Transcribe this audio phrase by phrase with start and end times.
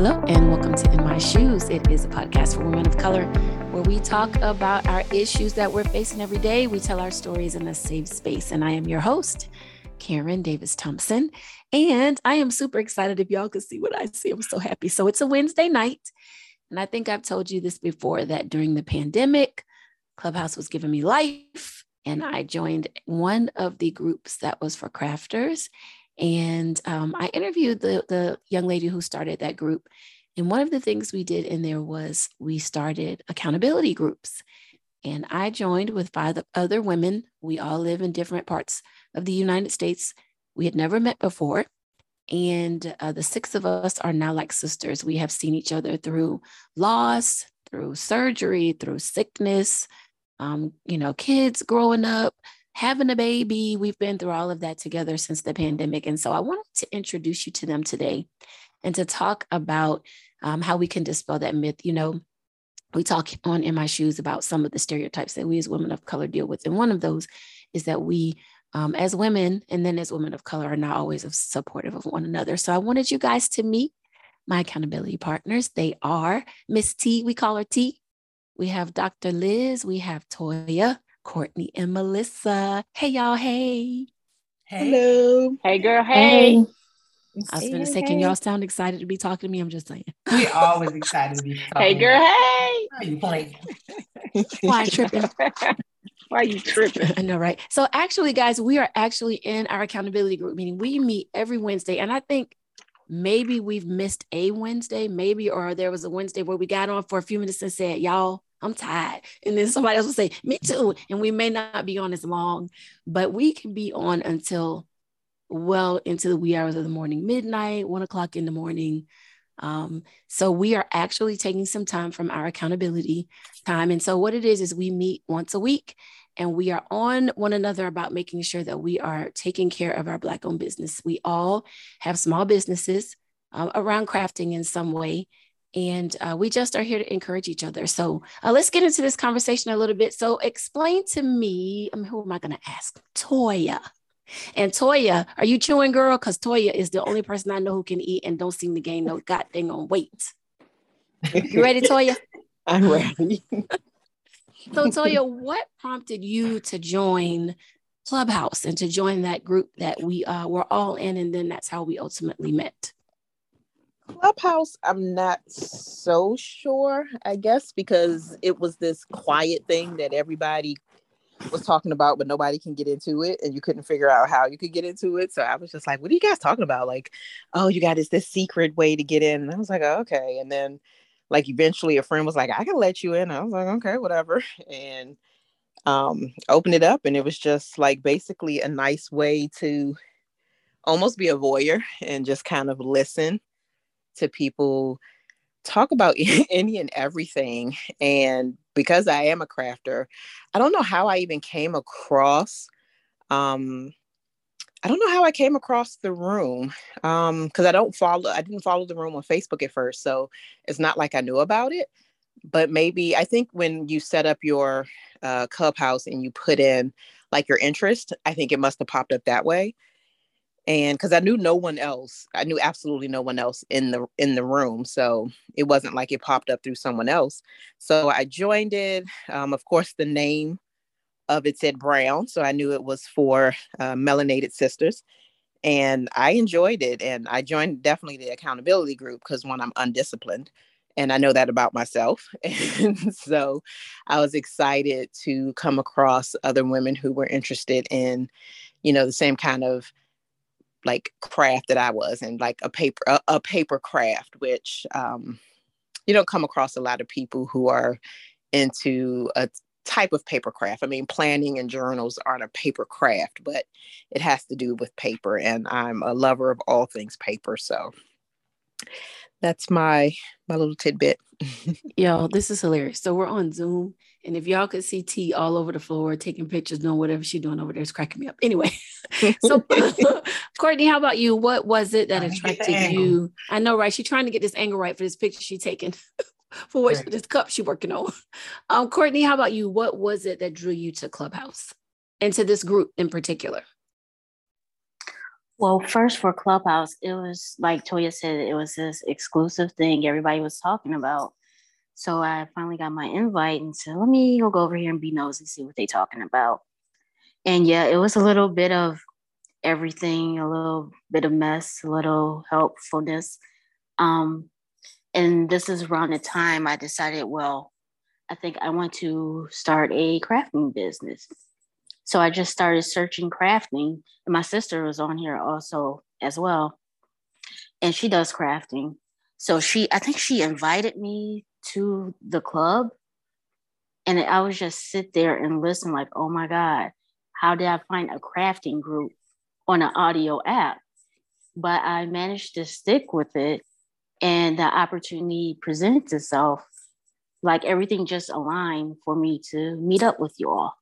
[0.00, 1.68] hello, and welcome to In My Shoes.
[1.70, 3.24] It is a podcast for women of color
[3.72, 6.68] where we talk about our issues that we're facing every day.
[6.68, 8.52] We tell our stories in a safe space.
[8.52, 9.48] And I am your host,
[9.98, 11.30] Karen Davis Thompson.
[11.72, 14.30] And I am super excited if y'all could see what I see.
[14.30, 14.86] I'm so happy.
[14.86, 16.12] So it's a Wednesday night.
[16.70, 19.64] And I think I've told you this before that during the pandemic,
[20.16, 21.82] Clubhouse was giving me life.
[22.06, 25.70] And I joined one of the groups that was for crafters.
[26.18, 29.88] And um, I interviewed the, the young lady who started that group.
[30.36, 34.42] And one of the things we did in there was we started accountability groups.
[35.04, 37.24] And I joined with five other women.
[37.40, 38.82] We all live in different parts
[39.14, 40.14] of the United States.
[40.54, 41.66] We had never met before.
[42.30, 45.04] And uh, the six of us are now like sisters.
[45.04, 46.42] We have seen each other through
[46.76, 49.88] loss, through surgery, through sickness,
[50.38, 52.34] um, you know, kids growing up,
[52.78, 53.76] having a baby.
[53.76, 56.06] We've been through all of that together since the pandemic.
[56.06, 58.28] And so I wanted to introduce you to them today
[58.84, 60.06] and to talk about
[60.44, 61.80] um, how we can dispel that myth.
[61.82, 62.20] You know,
[62.94, 65.90] we talk on In My Shoes about some of the stereotypes that we as women
[65.90, 66.64] of color deal with.
[66.66, 67.26] And one of those
[67.74, 68.36] is that we,
[68.72, 72.24] um, as women and then as women of color, are not always supportive of one
[72.24, 72.56] another.
[72.56, 73.90] So I wanted you guys to meet
[74.46, 75.68] my accountability partners.
[75.74, 77.98] They are Miss T, we call her T.
[78.56, 79.32] We have Dr.
[79.32, 80.98] Liz, we have Toya,
[81.28, 82.86] Courtney, and Melissa.
[82.94, 83.34] Hey, y'all.
[83.34, 84.06] Hey.
[84.64, 84.90] Hey.
[84.90, 85.58] Hello.
[85.62, 86.02] Hey, girl.
[86.02, 86.54] Hey.
[86.54, 86.66] hey.
[87.52, 89.60] I was going to say, can y'all sound excited to be talking to me?
[89.60, 90.06] I'm just saying.
[90.32, 91.82] We always excited to be talking.
[91.82, 92.18] Hey, girl.
[92.18, 92.88] Hey.
[92.92, 93.56] How you playing?
[94.62, 95.28] Why tripping?
[96.30, 97.12] Why are you tripping?
[97.18, 97.60] I know, right?
[97.68, 100.78] So, actually, guys, we are actually in our accountability group meeting.
[100.78, 102.56] We meet every Wednesday, and I think
[103.06, 107.02] maybe we've missed a Wednesday, maybe, or there was a Wednesday where we got on
[107.02, 110.30] for a few minutes and said, "Y'all, I'm tired," and then somebody else will say,
[110.44, 112.70] "Me too," and we may not be on as long,
[113.06, 114.86] but we can be on until
[115.48, 119.06] well into the wee hours of the morning, midnight, one o'clock in the morning.
[119.60, 123.28] Um, so we are actually taking some time from our accountability
[123.66, 123.90] time.
[123.90, 125.96] And so what it is is we meet once a week
[126.36, 130.06] and we are on one another about making sure that we are taking care of
[130.06, 131.02] our Black owned business.
[131.04, 131.66] We all
[131.98, 133.16] have small businesses
[133.52, 135.26] uh, around crafting in some way.
[135.74, 137.86] And uh, we just are here to encourage each other.
[137.86, 140.14] So uh, let's get into this conversation a little bit.
[140.14, 142.98] So, explain to me, I mean, who am I going to ask?
[143.14, 143.80] Toya.
[144.54, 146.16] And Toya, are you chewing, girl?
[146.16, 148.80] Because Toya is the only person I know who can eat and don't seem to
[148.80, 150.34] gain no goddamn on weight.
[151.32, 152.16] You ready, Toya?
[152.66, 153.42] I'm ready.
[154.72, 157.56] so, Toya, what prompted you to join
[158.06, 161.68] Clubhouse and to join that group that we uh, were all in, and then that's
[161.68, 162.92] how we ultimately met?
[164.08, 170.76] Clubhouse, I'm not so sure, I guess, because it was this quiet thing that everybody
[171.52, 174.46] was talking about, but nobody can get into it, and you couldn't figure out how
[174.46, 175.32] you could get into it.
[175.32, 177.12] So I was just like, "What are you guys talking about?" Like,
[177.54, 180.00] "Oh, you got this this secret way to get in." And I was like, oh,
[180.00, 180.80] "Okay." And then,
[181.30, 183.98] like, eventually, a friend was like, "I can let you in." I was like, "Okay,
[183.98, 185.16] whatever." And
[185.86, 189.96] um, opened it up, and it was just like basically a nice way to
[190.84, 193.40] almost be a voyeur and just kind of listen
[194.18, 194.98] to people
[195.64, 196.16] talk about
[196.50, 197.76] any and everything.
[198.00, 200.06] And because I am a crafter,
[200.54, 202.68] I don't know how I even came across.
[203.30, 203.92] Um,
[204.82, 208.42] I don't know how I came across the room um because I don't follow I
[208.42, 210.30] didn't follow the room on Facebook at first so
[210.66, 211.88] it's not like I knew about it
[212.44, 214.86] but maybe I think when you set up your
[215.22, 216.92] uh, clubhouse and you put in
[217.32, 219.74] like your interest I think it must have popped up that way
[220.68, 224.06] and because i knew no one else i knew absolutely no one else in the
[224.18, 227.42] in the room so it wasn't like it popped up through someone else.
[227.78, 230.60] So i joined it um, of course the name
[231.28, 235.02] of it said brown so i knew it was for uh, melanated sisters
[235.64, 240.50] and i enjoyed it and i joined definitely the accountability group because when i'm undisciplined
[240.96, 242.28] and i know that about myself
[242.78, 243.62] and so
[244.06, 248.28] i was excited to come across other women who were interested in
[248.82, 249.92] you know the same kind of
[250.84, 255.38] like craft that I was and like a paper a, a paper craft, which um,
[256.06, 257.98] you don't come across a lot of people who are
[258.52, 259.48] into a
[259.84, 260.82] type of paper craft.
[260.82, 263.64] I mean, planning and journals aren't a paper craft, but
[264.10, 267.56] it has to do with paper, and I'm a lover of all things paper.
[267.56, 267.92] So
[269.40, 270.12] that's my
[270.48, 271.18] my little tidbit.
[271.96, 273.00] Yo, this is hilarious.
[273.00, 273.94] So we're on Zoom,
[274.24, 277.40] and if y'all could see T all over the floor taking pictures, doing whatever she's
[277.40, 278.36] doing over there, it's cracking me up.
[278.42, 278.70] Anyway,
[279.44, 279.64] so
[280.58, 281.36] Courtney, how about you?
[281.36, 283.32] What was it that attracted you?
[283.50, 283.92] I know, right?
[283.92, 285.94] She's trying to get this angle right for this picture she's taking.
[286.68, 287.10] for what right.
[287.10, 288.12] this cup she's working on.
[288.70, 289.68] Um, Courtney, how about you?
[289.68, 291.72] What was it that drew you to Clubhouse
[292.20, 293.62] and to this group in particular?
[295.58, 300.40] Well, first for Clubhouse, it was like Toya said, it was this exclusive thing everybody
[300.40, 301.32] was talking about.
[301.94, 305.10] So I finally got my invite and said, let me go, over here and be
[305.10, 306.60] nosy, and see what they're talking about.
[307.44, 309.00] And yeah, it was a little bit of
[309.64, 313.38] everything, a little bit of mess, a little helpfulness.
[313.98, 314.50] Um,
[315.12, 317.72] and this is around the time I decided, well,
[318.30, 321.26] I think I want to start a crafting business.
[322.08, 324.00] So I just started searching crafting.
[324.24, 326.78] And my sister was on here also as well.
[327.82, 328.94] And she does crafting.
[329.36, 331.44] So she, I think she invited me
[331.74, 332.86] to the club.
[334.06, 336.92] And I was just sit there and listen, like, oh my God,
[337.34, 339.12] how did I find a crafting group
[339.66, 340.78] on an audio app?
[341.56, 343.60] But I managed to stick with it
[344.22, 346.64] and the opportunity presents itself.
[347.42, 350.77] Like everything just aligned for me to meet up with you all.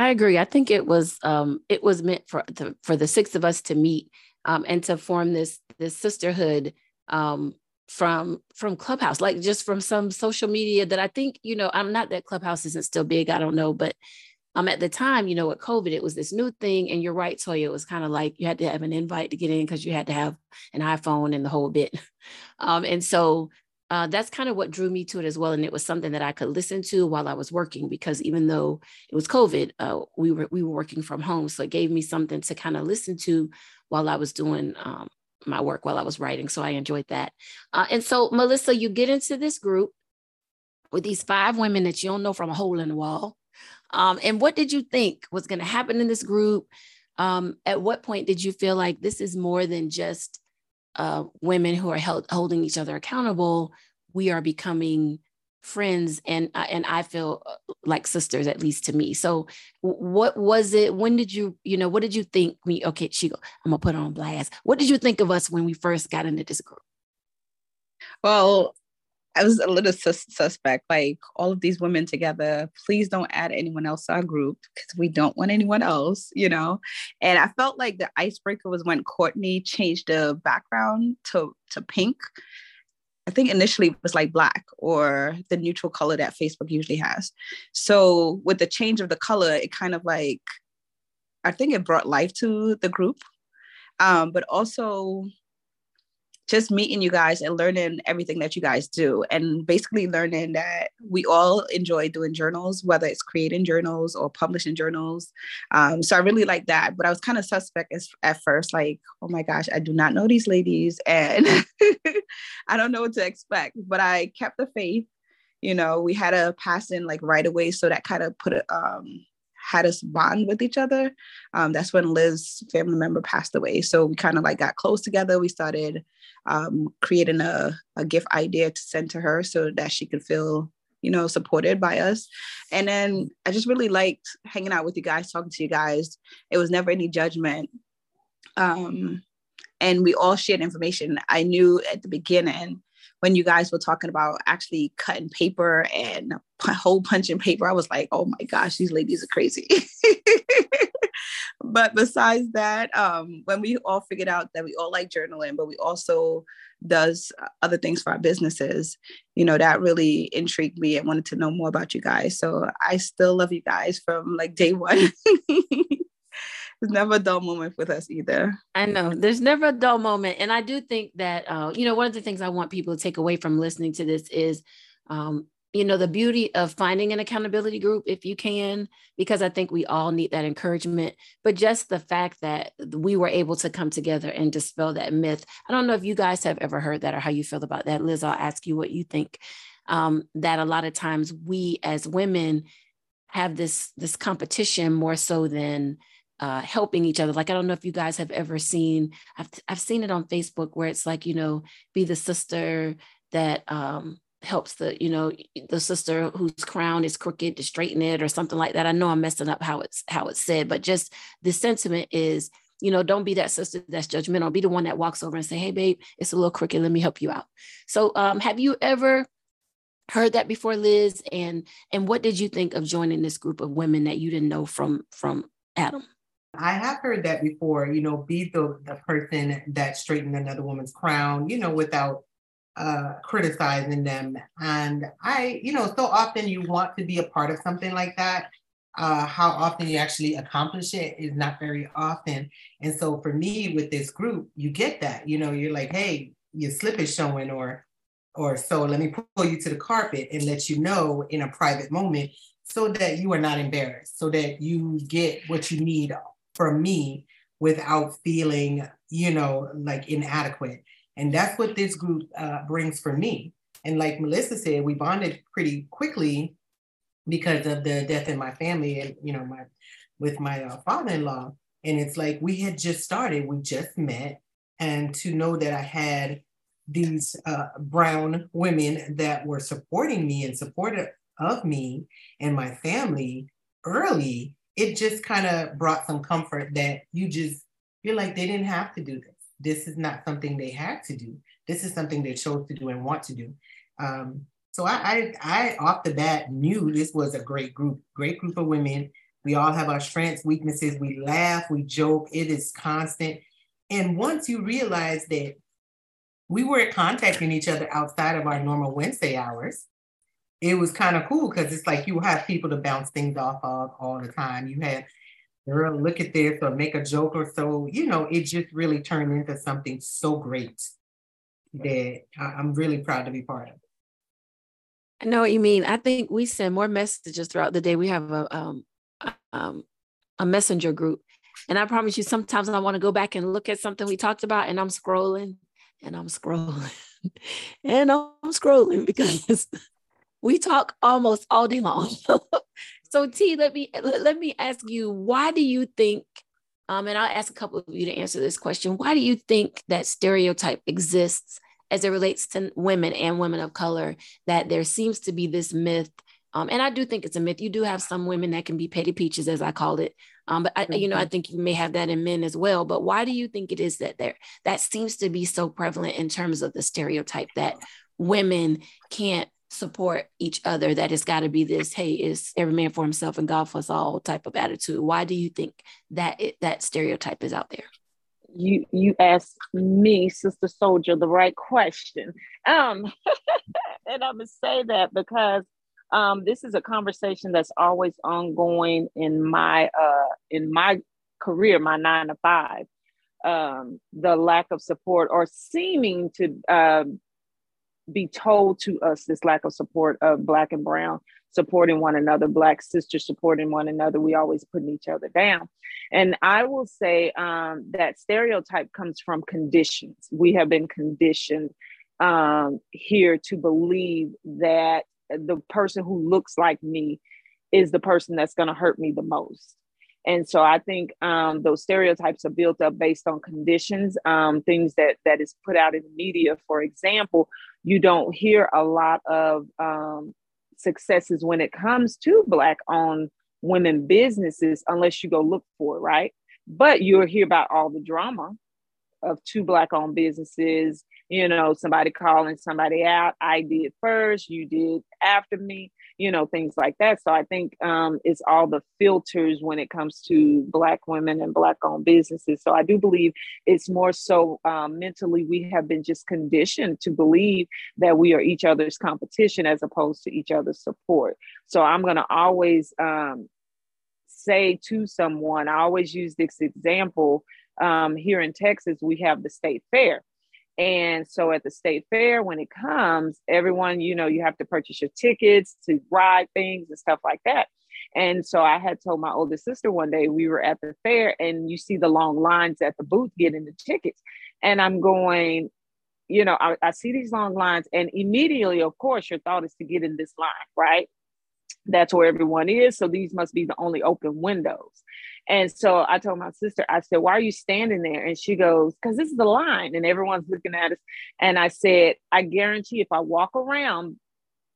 [0.00, 0.38] I agree.
[0.38, 3.62] I think it was um, it was meant for the, for the six of us
[3.64, 4.10] to meet
[4.46, 6.74] um, and to form this this sisterhood
[7.08, 7.54] um,
[7.88, 11.70] from from Clubhouse, like just from some social media that I think you know.
[11.74, 13.30] I'm not that Clubhouse isn't still big.
[13.30, 13.94] I don't know, but
[14.56, 16.90] um, at the time, you know, with COVID, it was this new thing.
[16.90, 19.32] And you're right, Toya, it was kind of like you had to have an invite
[19.32, 20.36] to get in because you had to have
[20.74, 21.94] an iPhone and the whole bit.
[22.60, 23.50] Um, and so
[23.90, 25.52] uh, that's kind of what drew me to it as well.
[25.52, 28.46] And it was something that I could listen to while I was working because even
[28.46, 31.90] though it was COVID, uh, we were we were working from home, so it gave
[31.90, 33.50] me something to kind of listen to
[33.88, 35.08] while I was doing um,
[35.44, 36.48] my work while I was writing.
[36.48, 37.32] So I enjoyed that.
[37.72, 39.90] Uh, and so Melissa, you get into this group
[40.92, 43.36] with these five women that you don't know from a hole in the wall.
[43.92, 46.66] Um, and what did you think was going to happen in this group?
[47.18, 50.40] Um, at what point did you feel like this is more than just
[50.96, 53.72] uh, women who are held, holding each other accountable,
[54.12, 55.20] we are becoming
[55.62, 59.14] friends and uh, and I feel uh, like sisters at least to me.
[59.14, 59.46] So
[59.82, 63.28] what was it when did you you know what did you think me okay she
[63.28, 64.54] go I'm going to put on blast.
[64.64, 66.80] What did you think of us when we first got into this group?
[68.22, 68.74] Well,
[69.36, 72.68] I was a little sus- suspect, like all of these women together.
[72.84, 76.48] Please don't add anyone else to our group because we don't want anyone else, you
[76.48, 76.80] know.
[77.20, 82.16] And I felt like the icebreaker was when Courtney changed the background to to pink.
[83.26, 87.30] I think initially it was like black or the neutral color that Facebook usually has.
[87.72, 90.42] So with the change of the color, it kind of like
[91.44, 93.18] I think it brought life to the group.
[94.00, 95.26] Um, but also
[96.50, 100.88] just meeting you guys and learning everything that you guys do and basically learning that
[101.08, 105.32] we all enjoy doing journals whether it's creating journals or publishing journals.
[105.70, 108.72] Um, so i really like that but i was kind of suspect as, at first
[108.72, 111.46] like oh my gosh i do not know these ladies and
[112.68, 115.06] i don't know what to expect but i kept the faith.
[115.62, 118.64] You know we had a passing like right away so that kind of put it
[118.70, 119.24] um
[119.70, 121.14] had us bond with each other.
[121.54, 123.82] Um, that's when Liz's family member passed away.
[123.82, 125.38] So we kind of like got close together.
[125.38, 126.04] We started
[126.46, 130.70] um, creating a, a gift idea to send to her so that she could feel
[131.02, 132.28] you know supported by us
[132.72, 136.18] and then i just really liked hanging out with you guys talking to you guys
[136.50, 137.70] it was never any judgment
[138.58, 139.22] um
[139.80, 142.82] and we all shared information i knew at the beginning
[143.20, 147.88] when you guys were talking about actually cutting paper and hole punching paper, I was
[147.90, 149.68] like, oh my gosh, these ladies are crazy.
[151.64, 155.68] but besides that, um, when we all figured out that we all like journaling, but
[155.68, 156.44] we also
[156.86, 157.30] does
[157.62, 158.96] other things for our businesses,
[159.34, 162.38] you know, that really intrigued me and wanted to know more about you guys.
[162.38, 165.12] So I still love you guys from like day one.
[166.80, 168.58] there's never a dull moment with us either.
[168.74, 170.38] I know there's never a dull moment.
[170.40, 172.96] And I do think that, uh, you know, one of the things I want people
[172.96, 174.62] to take away from listening to this is,
[175.08, 179.50] um, you know, the beauty of finding an accountability group if you can, because I
[179.50, 181.14] think we all need that encouragement.
[181.44, 185.44] But just the fact that we were able to come together and dispel that myth.
[185.68, 187.84] I don't know if you guys have ever heard that or how you feel about
[187.84, 188.02] that.
[188.02, 189.38] Liz, I'll ask you what you think.
[189.86, 192.64] Um, that a lot of times we as women
[193.28, 195.98] have this this competition more so than
[196.40, 197.32] uh, helping each other.
[197.32, 199.12] Like I don't know if you guys have ever seen.
[199.36, 201.62] I've I've seen it on Facebook where it's like you know,
[201.94, 202.96] be the sister
[203.32, 205.30] that um, helps the you know
[205.68, 208.86] the sister whose crown is crooked to straighten it or something like that.
[208.86, 212.50] I know I'm messing up how it's how it's said, but just the sentiment is
[212.80, 214.52] you know don't be that sister that's judgmental.
[214.52, 216.80] Be the one that walks over and say, hey babe, it's a little crooked.
[216.80, 217.44] Let me help you out.
[217.86, 219.26] So um, have you ever
[220.10, 223.70] heard that before liz and and what did you think of joining this group of
[223.70, 225.44] women that you didn't know from from
[225.76, 226.02] adam
[226.58, 230.92] I have heard that before, you know, be the, the person that straightened another woman's
[230.92, 232.24] crown, you know, without
[232.76, 234.36] uh, criticizing them.
[234.60, 238.16] And I, you know, so often you want to be a part of something like
[238.16, 238.50] that.
[238.98, 242.50] uh, how often you actually accomplish it is not very often.
[242.80, 246.32] And so for me with this group, you get that, you know, you're like, hey,
[246.52, 247.86] your slip is showing or
[248.34, 251.48] or so let me pull you to the carpet and let you know in a
[251.48, 252.30] private moment
[252.64, 256.12] so that you are not embarrassed, so that you get what you need
[256.60, 257.24] from me
[257.58, 260.84] without feeling, you know, like inadequate.
[261.16, 263.54] And that's what this group uh, brings for me.
[263.86, 266.54] And like Melissa said, we bonded pretty quickly
[267.26, 269.62] because of the death in my family and, you know, my
[270.18, 271.54] with my uh, father-in-law.
[271.84, 274.42] And it's like we had just started, we just met.
[274.78, 276.42] And to know that I had
[276.86, 282.04] these uh, brown women that were supporting me and supportive of me
[282.38, 283.48] and my family
[283.86, 287.64] early, it just kind of brought some comfort that you just
[288.02, 289.34] feel like they didn't have to do this.
[289.58, 291.36] This is not something they had to do.
[291.68, 293.52] This is something they chose to do and want to do.
[293.98, 298.38] Um, so I, I, I off the bat knew this was a great group, great
[298.38, 299.10] group of women.
[299.44, 300.98] We all have our strengths, weaknesses.
[300.98, 302.28] We laugh, we joke.
[302.32, 303.40] It is constant.
[303.90, 305.56] And once you realize that
[306.50, 309.86] we were contacting each other outside of our normal Wednesday hours.
[310.60, 313.60] It was kind of cool because it's like you have people to bounce things off
[313.62, 314.68] of all the time.
[314.68, 315.06] You had
[315.66, 317.88] girl, look at this or make a joke or so.
[317.90, 320.82] You know, it just really turned into something so great
[321.74, 323.76] that I'm really proud to be part of.
[325.22, 325.84] I know what you mean.
[325.84, 327.94] I think we send more messages throughout the day.
[327.94, 328.84] We have a um,
[329.52, 329.84] um,
[330.38, 331.20] a messenger group,
[331.68, 334.16] and I promise you, sometimes I want to go back and look at something we
[334.16, 335.56] talked about, and I'm scrolling,
[336.02, 336.90] and I'm scrolling
[337.84, 339.66] and I'm scrolling because
[340.42, 342.10] we talk almost all day long.
[343.10, 346.24] so T, let me let me ask you, why do you think,
[346.88, 348.96] um, and I'll ask a couple of you to answer this question.
[348.96, 353.72] Why do you think that stereotype exists as it relates to women and women of
[353.72, 354.16] color,
[354.46, 356.10] that there seems to be this myth
[356.52, 357.60] um, and I do think it's a myth.
[357.60, 360.14] You do have some women that can be petty peaches, as I called it.
[360.48, 361.28] Um, but I, you know, I mm-hmm.
[361.28, 362.84] think you may have that in men as well.
[362.84, 366.16] But why do you think it is that there that seems to be so prevalent
[366.16, 367.76] in terms of the stereotype that
[368.18, 368.78] women
[369.10, 370.94] can't support each other?
[370.94, 373.78] That it's got to be this, hey, is every man for himself and God for
[373.78, 375.00] us all type of attitude.
[375.00, 375.74] Why do you think
[376.10, 377.84] that it, that stereotype is out there?
[378.52, 382.32] you you asked me sister soldier the right question
[382.66, 383.04] um
[384.08, 385.62] and i'm gonna say that because
[386.12, 390.98] um, this is a conversation that's always ongoing in my uh, in my
[391.40, 392.86] career, my nine to five.
[393.44, 397.04] Um, the lack of support or seeming to uh,
[398.12, 401.20] be told to us this lack of support of black and brown
[401.52, 404.20] supporting one another, black sisters supporting one another.
[404.20, 405.68] We always putting each other down.
[406.12, 410.28] And I will say um, that stereotype comes from conditions.
[410.30, 411.70] We have been conditioned
[412.20, 417.20] um, here to believe that the person who looks like me
[417.72, 419.76] is the person that's going to hurt me the most.
[420.26, 424.94] And so I think um, those stereotypes are built up based on conditions, um, things
[424.96, 426.56] that that is put out in the media.
[426.66, 427.48] For example,
[427.84, 430.34] you don't hear a lot of um,
[430.76, 433.30] successes when it comes to Black-owned
[433.62, 436.34] women businesses unless you go look for it, right?
[436.66, 438.52] But you'll hear about all the drama
[439.22, 443.34] of two Black-owned businesses you know, somebody calling somebody out.
[443.40, 447.22] I did first, you did after me, you know, things like that.
[447.22, 451.54] So I think um, it's all the filters when it comes to Black women and
[451.54, 452.60] Black owned businesses.
[452.62, 453.32] So I do believe
[453.64, 458.40] it's more so um, mentally, we have been just conditioned to believe that we are
[458.40, 461.38] each other's competition as opposed to each other's support.
[461.64, 463.48] So I'm going to always um,
[464.26, 467.44] say to someone, I always use this example.
[467.80, 470.22] Um, here in Texas, we have the state fair
[470.78, 474.64] and so at the state fair, when it comes, everyone, you know, you have to
[474.64, 477.68] purchase your tickets to ride things and stuff like that.
[478.14, 481.34] And so I had told my older sister one day, we were at the fair
[481.40, 484.22] and you see the long lines at the booth getting the tickets.
[484.62, 485.70] And I'm going,
[486.28, 489.74] you know, I, I see these long lines, and immediately, of course, your thought is
[489.74, 491.08] to get in this line, right?
[491.86, 492.96] That's where everyone is.
[492.96, 495.02] So these must be the only open windows.
[495.48, 498.24] And so I told my sister, I said, Why are you standing there?
[498.24, 499.94] And she goes, Because this is the line.
[499.94, 500.98] And everyone's looking at us.
[501.40, 504.16] And I said, I guarantee if I walk around,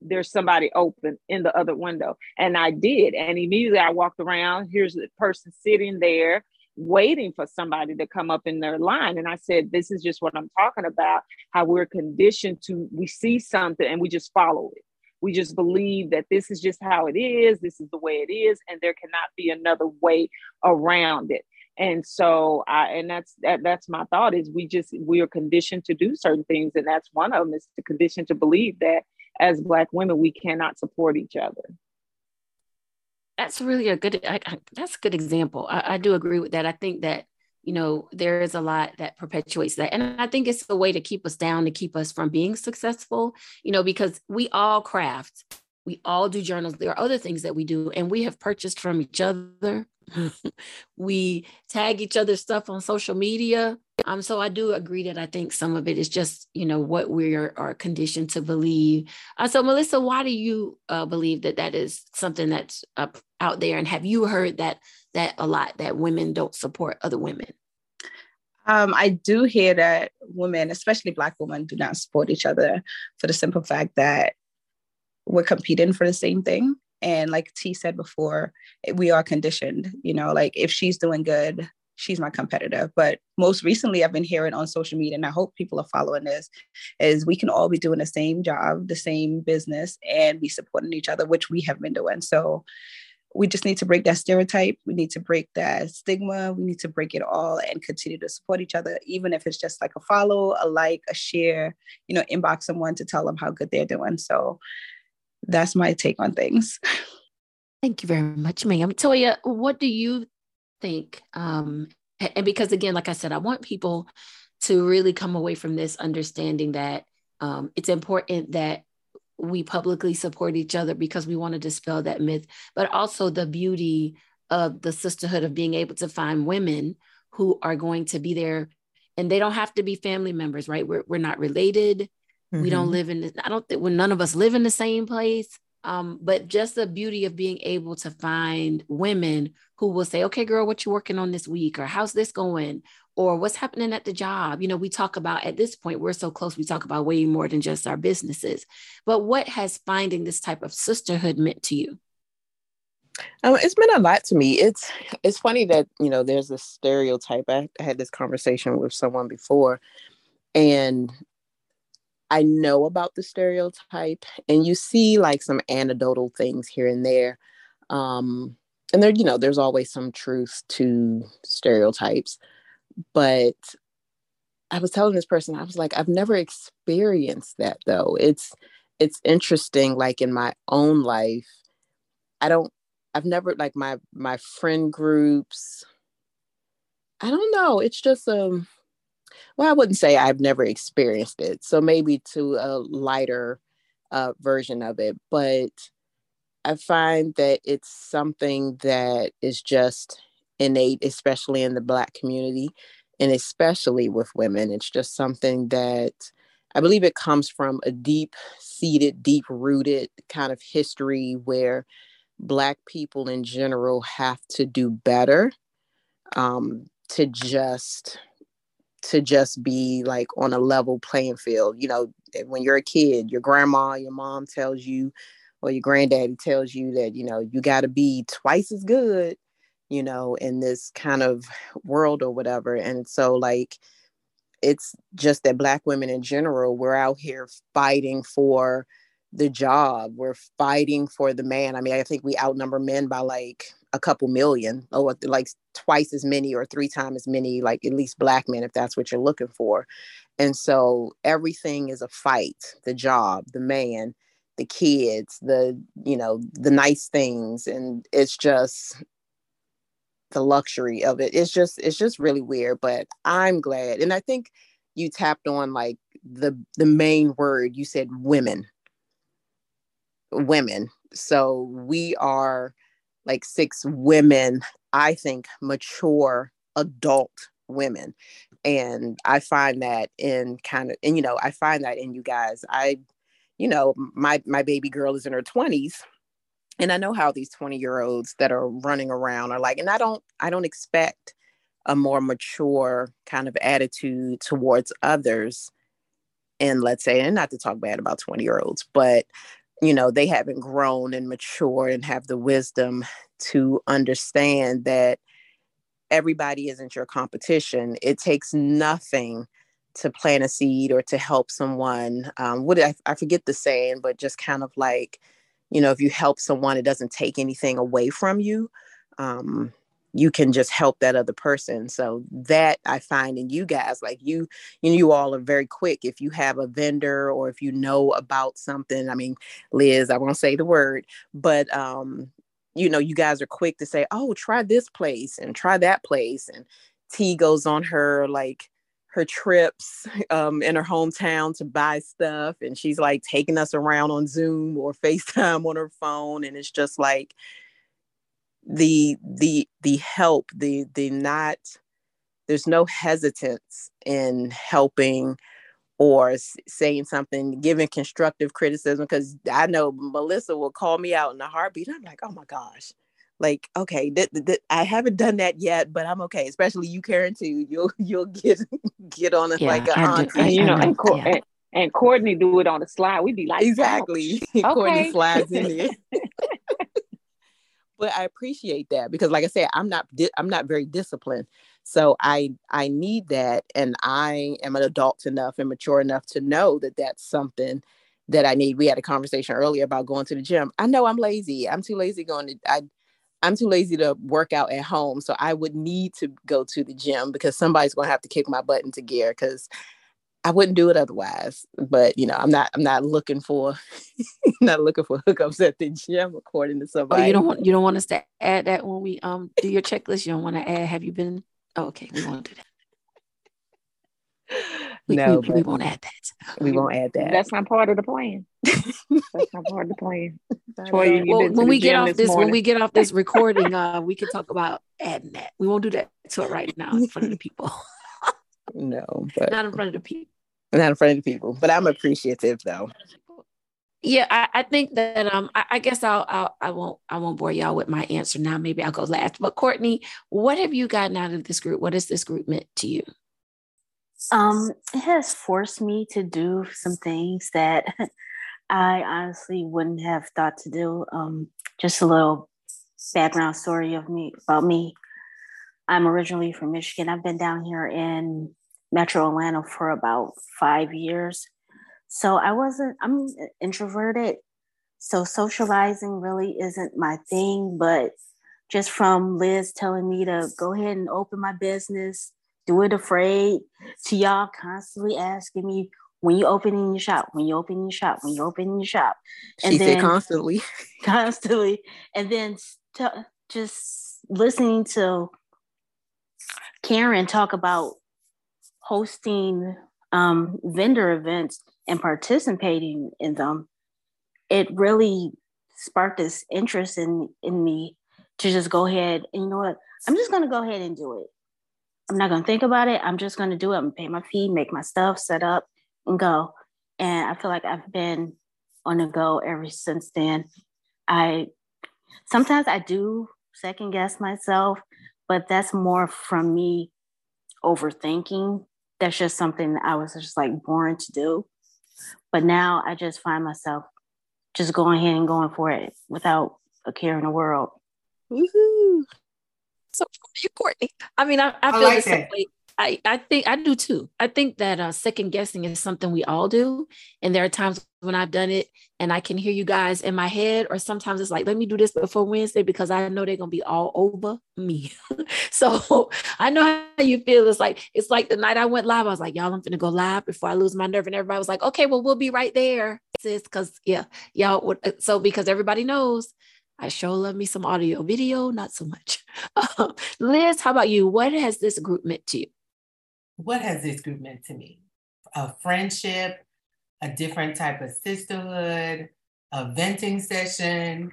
[0.00, 2.16] there's somebody open in the other window.
[2.38, 3.14] And I did.
[3.14, 4.68] And immediately I walked around.
[4.70, 6.44] Here's the person sitting there
[6.76, 9.18] waiting for somebody to come up in their line.
[9.18, 13.06] And I said, This is just what I'm talking about how we're conditioned to, we
[13.06, 14.82] see something and we just follow it.
[15.24, 18.32] We just believe that this is just how it is, this is the way it
[18.32, 20.28] is, and there cannot be another way
[20.64, 21.44] around it.
[21.78, 25.84] And so I and that's that that's my thought is we just we are conditioned
[25.86, 29.02] to do certain things, and that's one of them is the condition to believe that
[29.40, 31.62] as black women we cannot support each other.
[33.36, 36.52] that's really a good I, I, that's a good example I, I do agree with
[36.52, 37.26] that i think that
[37.66, 39.92] you know there is a lot that perpetuates that.
[39.92, 42.56] And i think it's a way to keep us down to keep us from being
[42.56, 45.44] successful you know because we all craft
[45.86, 46.74] we all do journals.
[46.74, 49.86] There are other things that we do and we have purchased from each other.
[50.96, 53.78] We tag each other's stuff on social media.
[54.04, 56.80] Um so i do agree that i think some of it is just you know
[56.80, 59.08] what we are, are conditioned to believe.
[59.38, 63.06] Uh, so melissa why do you uh, believe that that is something that's uh,
[63.40, 63.78] out there?
[63.78, 64.78] And have you heard that
[65.14, 67.52] that a lot that women don't support other women?
[68.66, 72.82] Um, I do hear that women, especially Black women, do not support each other
[73.18, 74.34] for the simple fact that
[75.26, 76.76] we're competing for the same thing.
[77.02, 78.52] And like T said before,
[78.94, 82.90] we are conditioned, you know, like if she's doing good, she's my competitor.
[82.96, 86.24] But most recently, I've been hearing on social media, and I hope people are following
[86.24, 86.48] this,
[86.98, 90.92] is we can all be doing the same job, the same business, and be supporting
[90.92, 92.20] each other, which we have been doing.
[92.20, 92.64] So
[93.36, 94.78] we just need to break that stereotype.
[94.86, 96.52] We need to break that stigma.
[96.52, 99.60] We need to break it all and continue to support each other, even if it's
[99.60, 101.74] just like a follow, a like, a share,
[102.06, 104.18] you know, inbox someone to tell them how good they're doing.
[104.18, 104.58] So
[105.46, 106.80] that's my take on things.
[107.82, 108.92] Thank you very much, ma'am.
[108.92, 110.26] Toya, what do you
[110.80, 111.22] think?
[111.34, 111.88] Um,
[112.34, 114.08] and because again, like I said, I want people
[114.62, 117.04] to really come away from this understanding that
[117.40, 118.84] um, it's important that
[119.36, 123.46] we publicly support each other because we want to dispel that myth, but also the
[123.46, 124.16] beauty
[124.48, 126.96] of the sisterhood of being able to find women
[127.32, 128.68] who are going to be there
[129.16, 130.86] and they don't have to be family members, right?
[130.86, 132.08] We're, we're not related.
[132.54, 132.62] Mm-hmm.
[132.62, 132.92] We don't mm-hmm.
[132.92, 135.58] live in, I don't think, when none of us live in the same place.
[135.82, 140.44] Um, but just the beauty of being able to find women who will say, okay,
[140.46, 141.78] girl, what you working on this week?
[141.78, 142.82] Or how's this going?
[143.16, 144.62] Or what's happening at the job?
[144.62, 147.26] You know, we talk about at this point, we're so close, we talk about way
[147.26, 148.64] more than just our businesses.
[149.04, 151.98] But what has finding this type of sisterhood meant to you?
[153.42, 154.54] Um, it's meant a lot to me.
[154.54, 154.90] It's
[155.22, 157.44] it's funny that you know there's a stereotype.
[157.48, 159.80] I, I had this conversation with someone before,
[160.52, 161.12] and
[162.30, 167.38] I know about the stereotype, and you see like some anecdotal things here and there.
[167.90, 168.56] Um,
[168.92, 172.38] and there, you know, there's always some truth to stereotypes.
[173.14, 173.56] But
[174.70, 178.16] I was telling this person, I was like, I've never experienced that though.
[178.20, 178.52] It's
[178.98, 181.46] it's interesting, like in my own life,
[182.40, 182.72] I don't
[183.14, 185.84] I've never like my my friend groups.
[187.20, 187.80] I don't know.
[187.80, 188.66] It's just um
[189.56, 191.64] well, I wouldn't say I've never experienced it.
[191.64, 193.60] So maybe to a lighter
[194.10, 195.16] uh, version of it.
[195.30, 195.70] But
[196.64, 200.20] I find that it's something that is just
[200.58, 202.68] innate, especially in the Black community
[203.20, 204.72] and especially with women.
[204.72, 206.14] It's just something that
[206.74, 211.86] I believe it comes from a deep seated, deep rooted kind of history where
[212.40, 215.52] Black people in general have to do better
[216.34, 218.18] um, to just
[219.10, 221.76] to just be like on a level playing field.
[221.78, 222.12] You know,
[222.46, 225.12] when you're a kid, your grandma, your mom tells you,
[225.62, 229.36] or your granddaddy tells you that, you know, you got to be twice as good,
[229.88, 231.44] you know, in this kind of
[231.82, 232.74] world or whatever.
[232.74, 233.76] And so, like,
[234.62, 238.86] it's just that Black women in general, we're out here fighting for
[239.34, 240.12] the job.
[240.16, 241.76] We're fighting for the man.
[241.76, 246.12] I mean, I think we outnumber men by like a couple million, or like twice
[246.12, 249.10] as many or three times as many, like at least black men, if that's what
[249.12, 249.86] you're looking for.
[250.38, 254.14] And so everything is a fight the job, the man,
[254.56, 257.66] the kids, the, you know, the nice things.
[257.66, 259.02] And it's just
[260.30, 261.34] the luxury of it.
[261.34, 264.00] It's just, it's just really weird, but I'm glad.
[264.00, 264.50] And I think
[264.94, 268.66] you tapped on like the the main word you said women
[270.34, 270.88] women.
[271.12, 272.74] So we are
[273.26, 274.60] like six women,
[274.92, 277.32] I think, mature adult
[277.68, 278.14] women.
[278.64, 282.22] And I find that in kind of, and you know, I find that in you
[282.22, 282.64] guys.
[282.68, 282.98] I,
[283.58, 285.94] you know, my my baby girl is in her 20s.
[286.78, 289.88] And I know how these 20 year olds that are running around are like, and
[289.88, 291.34] I don't, I don't expect
[291.86, 295.70] a more mature kind of attitude towards others.
[296.58, 299.26] And let's say, and not to talk bad about 20 year olds, but
[299.82, 303.04] you know they haven't grown and matured and have the wisdom
[303.38, 305.18] to understand that
[306.10, 307.96] everybody isn't your competition.
[308.02, 309.46] It takes nothing
[309.96, 314.00] to plant a seed or to help someone um, what I, I forget the saying
[314.02, 315.20] but just kind of like
[315.70, 318.70] you know if you help someone it doesn't take anything away from you.
[319.18, 319.72] Um,
[320.14, 324.18] you can just help that other person so that i find in you guys like
[324.22, 324.48] you
[324.82, 327.72] you, know, you all are very quick if you have a vendor or if you
[327.72, 329.34] know about something i mean
[329.72, 332.30] liz i won't say the word but um
[332.74, 336.04] you know, you guys are quick to say, "Oh, try this place and try that
[336.04, 336.64] place." And
[337.12, 338.70] T goes on her like
[339.08, 344.10] her trips um, in her hometown to buy stuff, and she's like taking us around
[344.10, 347.34] on Zoom or FaceTime on her phone, and it's just like
[348.66, 351.58] the the the help, the the not.
[352.46, 355.38] There's no hesitance in helping
[355.96, 356.36] or
[356.68, 359.04] saying something, giving constructive criticism.
[359.04, 361.88] Because I know Melissa will call me out in a heartbeat.
[361.88, 362.92] I'm like, oh my gosh,
[363.40, 366.46] like okay, th- th- I haven't done that yet, but I'm okay.
[366.48, 367.66] Especially you, Karen, too.
[367.68, 368.60] You'll you'll get
[369.10, 371.24] get on it yeah, like a auntie, and, you know, and, yeah.
[371.26, 373.20] and, and Courtney do it on the slide.
[373.20, 374.40] We'd be like, exactly.
[374.62, 375.90] Courtney slides in there.
[377.98, 381.46] but I appreciate that because, like I said, I'm not di- I'm not very disciplined.
[381.84, 386.40] So I I need that, and I am an adult enough and mature enough to
[386.40, 387.82] know that that's something
[388.28, 388.78] that I need.
[388.78, 390.72] We had a conversation earlier about going to the gym.
[390.78, 391.68] I know I'm lazy.
[391.68, 392.56] I'm too lazy going to.
[392.66, 392.82] I
[393.42, 396.82] I'm too lazy to work out at home, so I would need to go to
[396.84, 399.68] the gym because somebody's going to have to kick my butt into gear because
[400.44, 401.66] I wouldn't do it otherwise.
[401.76, 403.74] But you know, I'm not I'm not looking for
[404.60, 407.22] not looking for hookups at the gym according to somebody.
[407.22, 409.68] Oh, you don't want you don't want us to add that when we um do
[409.68, 410.26] your checklist.
[410.26, 410.86] You don't want to add.
[410.86, 411.42] Have you been
[411.76, 412.66] Oh, okay, we won't do that.
[415.06, 416.62] We, no, we, we, won't add that.
[416.62, 417.30] We won't add that.
[417.30, 418.46] That's not part of the plan.
[418.62, 419.04] That's
[419.52, 420.40] not part of the plan.
[420.88, 424.00] Troy, well, when we get off this, this when we get off this recording, uh,
[424.00, 425.52] we can talk about adding that.
[425.58, 427.70] We won't do that to it right now in front of the people.
[428.74, 430.32] no, but not in front of the people.
[430.72, 432.90] Not in front of the people, but I'm appreciative though.
[434.02, 437.38] Yeah, I, I think that um I, I guess I'll, I'll I won't I won't
[437.38, 438.58] bore y'all with my answer now.
[438.58, 439.40] Maybe I'll go last.
[439.40, 441.80] But Courtney, what have you gotten out of this group?
[441.80, 443.02] What has this group meant to you?
[444.30, 447.86] Um, it has forced me to do some things that
[448.70, 451.06] I honestly wouldn't have thought to do.
[451.12, 451.48] Um,
[451.80, 452.48] just a little
[453.14, 454.94] background story of me about me.
[455.88, 457.08] I'm originally from Michigan.
[457.08, 458.54] I've been down here in
[458.94, 461.48] Metro Atlanta for about five years.
[462.06, 463.26] So I wasn't, I'm
[463.60, 464.36] introverted.
[464.98, 468.12] So socializing really isn't my thing, but
[468.70, 472.32] just from Liz telling me to go ahead and open my business,
[472.68, 473.60] do it afraid,
[474.06, 477.90] to y'all constantly asking me, when you open in your shop, when you open your
[477.90, 479.16] shop, when you open your shop.
[479.62, 480.62] And she then, said constantly.
[481.02, 481.82] Constantly.
[482.14, 482.56] And then
[483.50, 485.28] just listening to
[486.82, 487.96] Karen talk about
[488.84, 489.76] hosting
[490.12, 493.68] um, vendor events and participating in them,
[494.50, 495.32] it really
[495.76, 497.96] sparked this interest in in me
[498.38, 499.78] to just go ahead and you know what?
[500.06, 501.26] I'm just to go ahead and do it.
[502.10, 503.00] I'm not to think about it.
[503.02, 503.78] I'm just to do it.
[503.78, 505.66] I'm pay my fee make my stuff set up
[506.06, 506.52] and go.
[506.98, 508.34] And i feel like i've been
[508.84, 510.44] on the go ever since then.
[511.08, 511.48] I
[512.30, 514.78] sometimes i do second guess myself
[515.28, 516.90] but that's more from me
[517.64, 518.64] overthinking
[519.00, 521.44] that's just something that i was just like born to do
[522.34, 523.84] but now I just find myself
[524.54, 527.70] just going ahead and going for it without a care in the world.
[528.28, 529.02] Woohoo!
[529.92, 530.04] So
[530.42, 530.90] you, Courtney.
[531.16, 532.46] I mean, I, I feel I like the same way.
[532.76, 534.10] I, I think I do too.
[534.18, 536.88] I think that uh, second guessing is something we all do.
[537.22, 538.68] And there are times when I've done it
[539.00, 541.66] and I can hear you guys in my head, or sometimes it's like, let me
[541.66, 544.92] do this before Wednesday because I know they're gonna be all over me.
[545.50, 546.62] so I know
[546.96, 547.48] how you feel.
[547.48, 549.76] It's like it's like the night I went live, I was like, y'all, I'm gonna
[549.76, 551.06] go live before I lose my nerve.
[551.06, 553.42] And everybody was like, okay, well, we'll be right there, sis.
[553.48, 556.32] Cause yeah, y'all would uh, so because everybody knows
[556.78, 559.24] I sure love me some audio, video, not so much.
[560.20, 561.06] Liz, how about you?
[561.06, 562.46] What has this group meant to you?
[563.36, 564.80] what has this group meant to me?
[565.34, 566.44] A friendship,
[567.04, 569.10] a different type of sisterhood,
[569.52, 571.12] a venting session.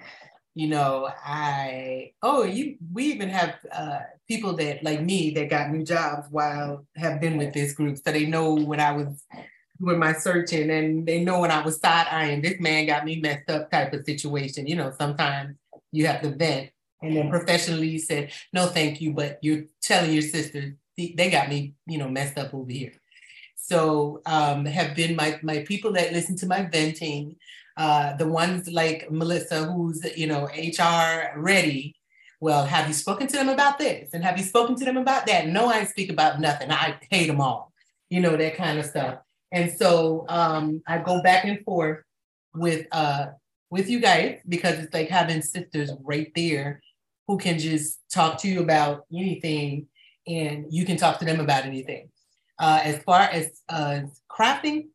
[0.56, 5.70] You know, I oh you we even have uh, people that like me that got
[5.70, 9.26] new jobs while have been with this group, so they know when I was
[9.80, 13.20] doing my searching and they know when I was side eyeing this man got me
[13.20, 14.68] messed up type of situation.
[14.68, 15.56] You know, sometimes
[15.92, 16.72] you have to vent.
[17.04, 21.50] And then professionally you said, no, thank you, but you're telling your sister they got
[21.50, 22.94] me, you know, messed up over here.
[23.62, 27.36] So um, have been my my people that listen to my venting,
[27.78, 31.96] uh, the ones like Melissa, who's you know HR ready.
[32.40, 34.10] Well, have you spoken to them about this?
[34.14, 35.48] And have you spoken to them about that?
[35.48, 36.72] No, I speak about nothing.
[36.72, 37.72] I hate them all.
[38.10, 39.20] You know that kind of stuff.
[39.52, 42.00] And so um, I go back and forth
[42.56, 43.28] with uh,
[43.70, 46.82] with you guys because it's like having sisters right there
[47.28, 49.88] who can just talk to you about anything
[50.28, 52.10] and you can talk to them about anything.
[52.62, 54.90] Uh, as far as uh, crafting,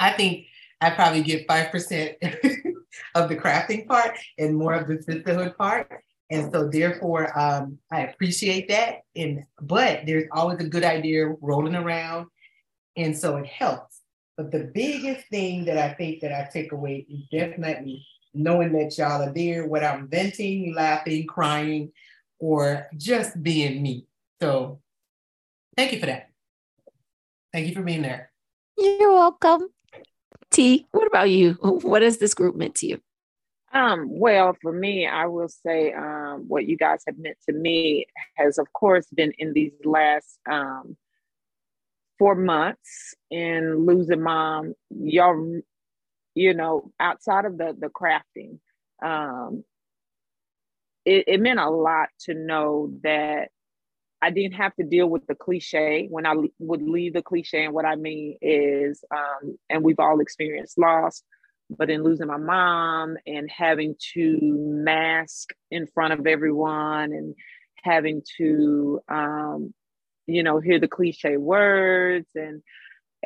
[0.00, 0.46] I think
[0.80, 2.16] I probably get 5%
[3.14, 6.02] of the crafting part and more of the sisterhood part.
[6.28, 9.02] And so therefore, um, I appreciate that.
[9.14, 12.26] And but there's always a good idea rolling around.
[12.96, 14.00] And so it helps.
[14.36, 18.98] But the biggest thing that I think that I take away is definitely knowing that
[18.98, 21.92] y'all are there, whether I'm venting, laughing, crying,
[22.40, 24.06] or just being me.
[24.40, 24.80] So
[25.76, 26.31] thank you for that.
[27.52, 28.30] Thank you for being there.
[28.78, 29.68] You're welcome.
[30.50, 31.52] T, what about you?
[31.60, 33.00] What has this group meant to you?
[33.72, 38.06] Um, well, for me, I will say um, what you guys have meant to me
[38.36, 40.96] has, of course, been in these last um,
[42.18, 44.74] four months in losing mom.
[44.90, 45.60] Y'all,
[46.34, 48.58] you know, outside of the the crafting,
[49.02, 49.64] um,
[51.06, 53.48] it, it meant a lot to know that
[54.22, 56.06] I didn't have to deal with the cliche.
[56.08, 60.20] When I would leave the cliche, and what I mean is, um, and we've all
[60.20, 61.24] experienced loss,
[61.68, 67.34] but in losing my mom and having to mask in front of everyone and
[67.82, 69.74] having to, um,
[70.26, 72.62] you know, hear the cliche words and,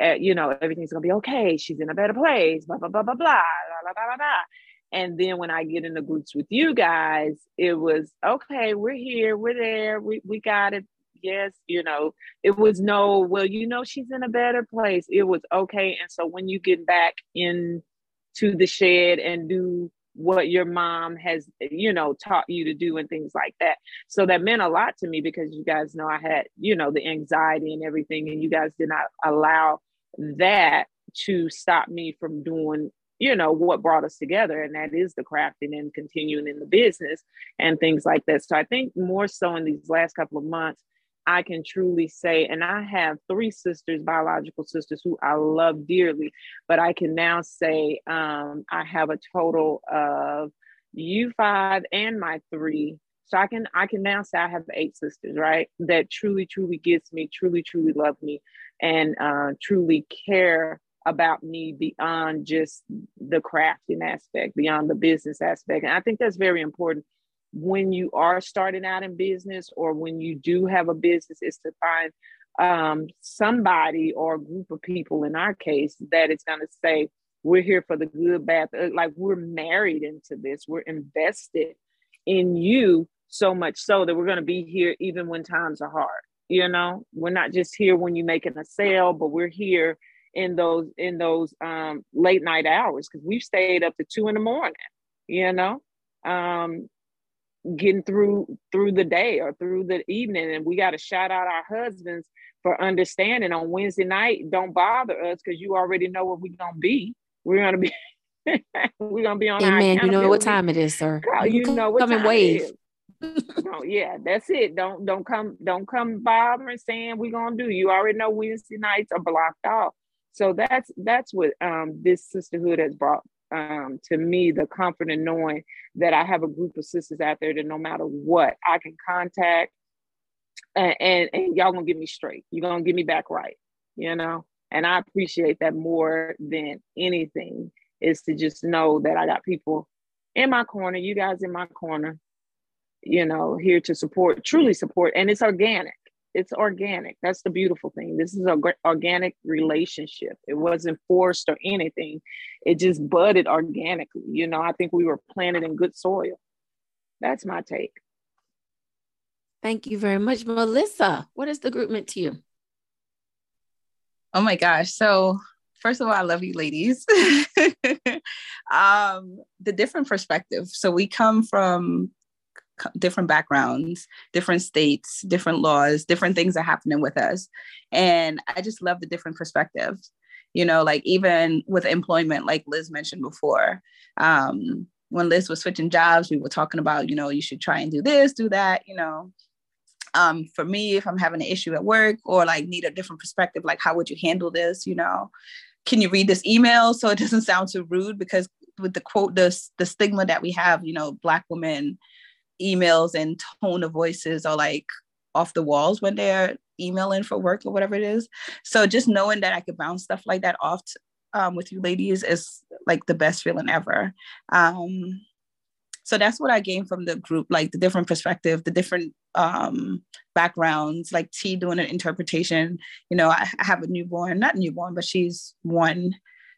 [0.01, 1.59] uh, you know, everything's gonna be okay.
[1.59, 2.65] She's in a better place.
[2.65, 4.17] Blah blah blah blah blah blah blah blah.
[4.17, 4.66] blah.
[4.97, 8.95] And then when I get in the groups with you guys, it was okay, we're
[8.95, 10.87] here, we're there, we, we got it.
[11.23, 15.05] Yes, you know, it was no, well, you know, she's in a better place.
[15.11, 15.99] It was okay.
[16.01, 17.83] And so when you get back in
[18.37, 22.97] to the shed and do what your mom has, you know, taught you to do
[22.97, 23.77] and things like that.
[24.09, 26.91] So that meant a lot to me because you guys know I had, you know,
[26.91, 29.81] the anxiety and everything, and you guys did not allow
[30.39, 30.85] that
[31.27, 35.25] to stop me from doing you know what brought us together and that is the
[35.25, 37.23] crafting and continuing in the business
[37.59, 38.45] and things like that.
[38.45, 40.83] So i think more so in these last couple of months
[41.27, 46.33] i can truly say and i have three sisters biological sisters who i love dearly
[46.69, 50.53] but i can now say um, i have a total of
[50.97, 52.97] you five and my three.
[53.27, 55.69] So i can i can now say i have eight sisters right?
[55.79, 58.41] That truly truly gets me truly truly love me
[58.81, 62.83] and uh, truly care about me beyond just
[63.19, 65.85] the crafting aspect, beyond the business aspect.
[65.85, 67.07] And I think that's very important.
[67.53, 71.59] When you are starting out in business or when you do have a business is
[71.65, 72.13] to find
[72.59, 77.09] um, somebody or a group of people in our case that is going to say
[77.43, 80.65] we're here for the good bad uh, like we're married into this.
[80.67, 81.77] We're invested
[82.27, 85.91] in you so much so that we're going to be here even when times are
[85.91, 87.05] hard you know?
[87.13, 89.99] We're not just here when you're making a sale but we're here
[90.37, 94.35] in those in those um, late night hours because we've stayed up to two in
[94.35, 94.75] the morning,
[95.27, 95.81] you know,
[96.25, 96.89] um,
[97.75, 101.49] getting through through the day or through the evening, and we got to shout out
[101.49, 102.29] our husbands
[102.63, 104.51] for understanding on Wednesday night.
[104.51, 107.15] Don't bother us because you already know where we're gonna be.
[107.43, 107.93] We're gonna be.
[108.99, 110.01] we're gonna be on Amen.
[110.05, 111.23] You know what time it is, sir.
[111.45, 112.71] You, you know what come time and wave.
[113.65, 114.77] no, yeah, that's it.
[114.77, 117.71] Don't don't come don't come bothering saying we're gonna do.
[117.71, 119.95] You already know Wednesday nights are blocked off.
[120.37, 125.25] So that's that's what um, this sisterhood has brought um, to me the comfort in
[125.25, 128.77] knowing that I have a group of sisters out there that no matter what I
[128.77, 129.73] can contact
[130.75, 132.45] and, and, and y'all gonna get me straight.
[132.51, 133.57] You're gonna get me back right,
[133.97, 134.45] you know?
[134.71, 137.73] And I appreciate that more than anything
[138.03, 139.89] is to just know that I got people
[140.35, 142.19] in my corner, you guys in my corner,
[143.03, 145.15] you know, here to support, truly support.
[145.17, 145.95] And it's organic
[146.37, 147.17] it's organic.
[147.23, 148.19] That's the beautiful thing.
[148.19, 150.37] This is an organic relationship.
[150.47, 152.21] It wasn't forced or anything.
[152.65, 154.25] It just budded organically.
[154.31, 156.39] You know, I think we were planted in good soil.
[157.23, 157.95] That's my take.
[159.63, 161.27] Thank you very much, Melissa.
[161.33, 162.37] What is the group meant to you?
[164.35, 164.93] Oh my gosh.
[164.93, 165.41] So
[165.81, 167.07] first of all, I love you ladies.
[168.71, 170.69] um, the different perspective.
[170.69, 172.11] So we come from
[172.99, 177.49] different backgrounds, different states, different laws, different things are happening with us.
[177.93, 180.11] And I just love the different perspectives.
[180.55, 183.83] You know, like even with employment, like Liz mentioned before,
[184.17, 187.81] um, when Liz was switching jobs, we were talking about, you know, you should try
[187.81, 189.33] and do this, do that, you know.
[190.15, 193.21] Um, for me, if I'm having an issue at work or like need a different
[193.21, 195.31] perspective, like how would you handle this, you know?
[195.85, 198.19] Can you read this email so it doesn't sound too rude?
[198.19, 201.99] Because with the quote, the, the stigma that we have, you know, Black women
[202.61, 204.87] emails and tone of voices are like
[205.35, 208.29] off the walls when they're emailing for work or whatever it is.
[208.65, 210.83] So just knowing that I could bounce stuff like that off
[211.33, 214.15] um, with you ladies is like the best feeling ever.
[214.53, 215.21] Um,
[216.05, 220.03] so that's what I gained from the group, like the different perspective, the different um,
[220.35, 222.79] backgrounds, like T doing an interpretation.
[223.11, 226.15] You know, I, I have a newborn, not newborn, but she's one.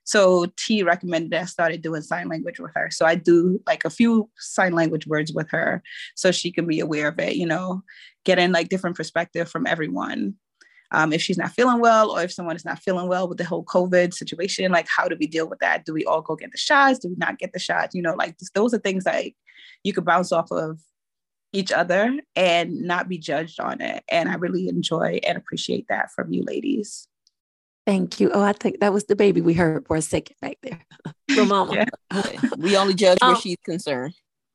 [0.08, 2.88] So T recommended I started doing sign language with her.
[2.90, 5.82] So I do like a few sign language words with her
[6.16, 7.82] so she can be aware of it, you know,
[8.24, 10.36] getting like different perspective from everyone.
[10.92, 13.44] Um, if she's not feeling well or if someone is not feeling well with the
[13.44, 15.84] whole COVID situation, like how do we deal with that?
[15.84, 17.00] Do we all go get the shots?
[17.00, 17.94] Do we not get the shots?
[17.94, 19.36] You know, like those are things like
[19.84, 20.80] you could bounce off of
[21.52, 24.04] each other and not be judged on it.
[24.08, 27.07] And I really enjoy and appreciate that from you ladies.
[27.88, 28.30] Thank you.
[28.34, 30.78] Oh, I think that was the baby we heard for a second back there
[31.34, 31.86] from mama.
[32.58, 34.12] we only judge where um, she's concerned.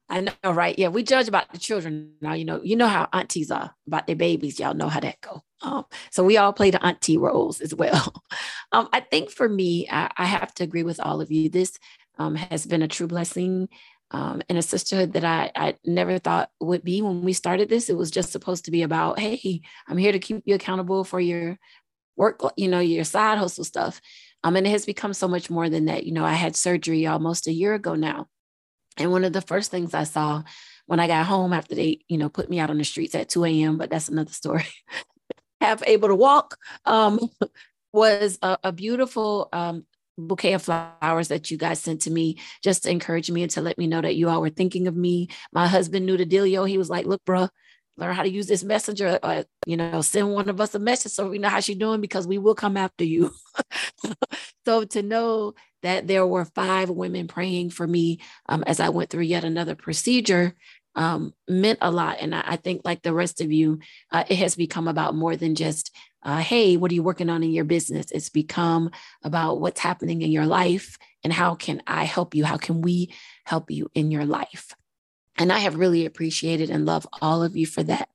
[0.08, 0.78] I know, right?
[0.78, 2.34] Yeah, we judge about the children now.
[2.34, 4.60] You know, you know how aunties are about their babies.
[4.60, 5.42] Y'all know how that go.
[5.64, 8.14] Um, so we all play the auntie roles as well.
[8.72, 11.48] Um, I think for me, I, I, have to agree with all of you.
[11.48, 11.78] This
[12.18, 13.70] um, has been a true blessing
[14.10, 17.88] um, and a sisterhood that I, I never thought would be when we started this.
[17.88, 21.20] It was just supposed to be about, hey, I'm here to keep you accountable for
[21.20, 21.60] your
[22.16, 24.02] work, you know, your side hustle stuff.
[24.44, 26.06] Um, and it has become so much more than that.
[26.06, 28.28] You know, I had surgery almost a year ago now.
[28.98, 30.44] And one of the first things I saw
[30.86, 33.30] when I got home after they, you know, put me out on the streets at
[33.30, 34.66] 2 a.m., but that's another story,
[35.62, 37.20] half able to walk, um,
[37.94, 39.86] was a, a beautiful um,
[40.18, 43.62] bouquet of flowers that you guys sent to me just to encourage me and to
[43.62, 45.30] let me know that you all were thinking of me.
[45.52, 46.68] My husband knew the dealio.
[46.68, 47.48] He was like, look, bro,
[47.98, 51.12] learn how to use this messenger or, you know, send one of us a message
[51.12, 53.32] so we know how she's doing because we will come after you.
[54.66, 55.54] so to know
[55.84, 59.76] that there were five women praying for me um, as I went through yet another
[59.76, 60.56] procedure
[60.96, 62.18] um, meant a lot.
[62.20, 63.80] And I, I, think like the rest of you,
[64.12, 65.92] uh, it has become about more than just
[66.24, 68.10] uh, hey, what are you working on in your business?
[68.12, 68.92] It's become
[69.24, 72.46] about what's happening in your life and how can I help you?
[72.46, 73.14] How can we
[73.46, 74.74] help you in your life?
[75.38, 78.10] And I have really appreciated and love all of you for that.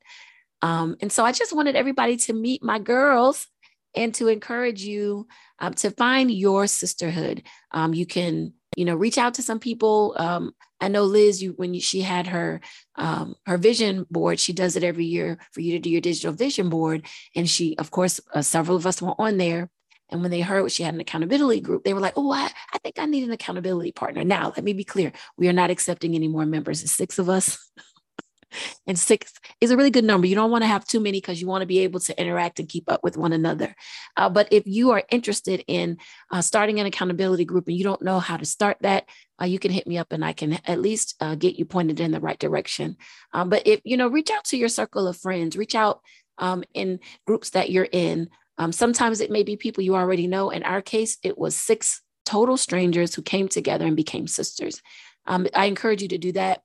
[0.62, 3.46] Um, and so I just wanted everybody to meet my girls
[3.94, 5.26] and to encourage you
[5.58, 7.42] um, to find your sisterhood.
[7.72, 10.14] Um, you can, you know, reach out to some people.
[10.16, 12.60] Um, I know Liz, you when you, she had her
[12.96, 16.32] um, her vision board, she does it every year for you to do your digital
[16.32, 19.70] vision board, and she, of course, uh, several of us were on there.
[20.10, 22.78] And when they heard she had an accountability group, they were like, "Oh, I, I
[22.78, 26.14] think I need an accountability partner." Now, let me be clear: we are not accepting
[26.14, 26.82] any more members.
[26.82, 27.58] It's six of us.
[28.86, 30.26] and six is a really good number.
[30.26, 32.58] You don't want to have too many because you want to be able to interact
[32.58, 33.74] and keep up with one another.
[34.16, 35.98] Uh, but if you are interested in
[36.30, 39.08] uh, starting an accountability group and you don't know how to start that,
[39.40, 42.00] uh, you can hit me up and I can at least uh, get you pointed
[42.00, 42.96] in the right direction.
[43.32, 46.00] Um, but if you know, reach out to your circle of friends, reach out
[46.38, 48.30] um, in groups that you're in.
[48.58, 50.50] Um, sometimes it may be people you already know.
[50.50, 54.82] In our case, it was six total strangers who came together and became sisters.
[55.26, 56.62] Um, I encourage you to do that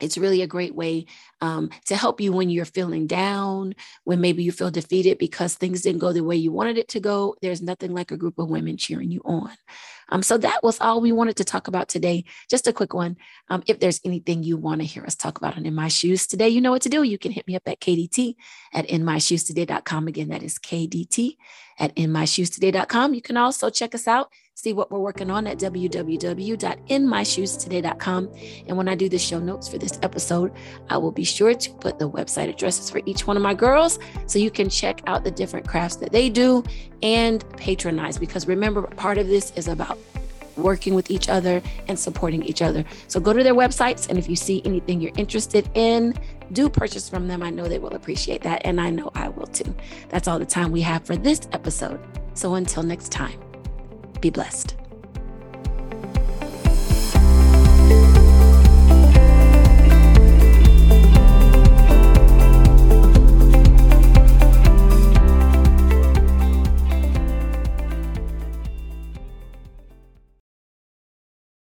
[0.00, 1.06] it's really a great way
[1.40, 5.82] um, to help you when you're feeling down, when maybe you feel defeated because things
[5.82, 7.34] didn't go the way you wanted it to go.
[7.42, 9.52] There's nothing like a group of women cheering you on.
[10.08, 12.24] Um, so that was all we wanted to talk about today.
[12.48, 13.16] Just a quick one.
[13.48, 16.26] Um, if there's anything you want to hear us talk about on In My Shoes
[16.26, 17.02] today, you know what to do.
[17.02, 18.36] You can hit me up at KDT
[18.72, 20.08] at InMyShoesToday.com.
[20.08, 21.36] Again, that is KDT
[21.78, 23.14] at InMyShoesToday.com.
[23.14, 28.30] You can also check us out see what we're working on at www.inmyshoestoday.com.
[28.66, 30.50] And when I do the show notes for this episode,
[30.88, 33.98] I will be sure to put the website addresses for each one of my girls
[34.24, 36.64] so you can check out the different crafts that they do
[37.02, 38.16] and patronize.
[38.16, 39.98] Because remember, part of this is about
[40.56, 42.82] working with each other and supporting each other.
[43.08, 46.14] So go to their websites, and if you see anything you're interested in,
[46.52, 47.42] do purchase from them.
[47.42, 49.74] I know they will appreciate that, and I know I will too.
[50.08, 52.00] That's all the time we have for this episode.
[52.32, 53.38] So until next time.
[54.20, 54.74] Be blessed.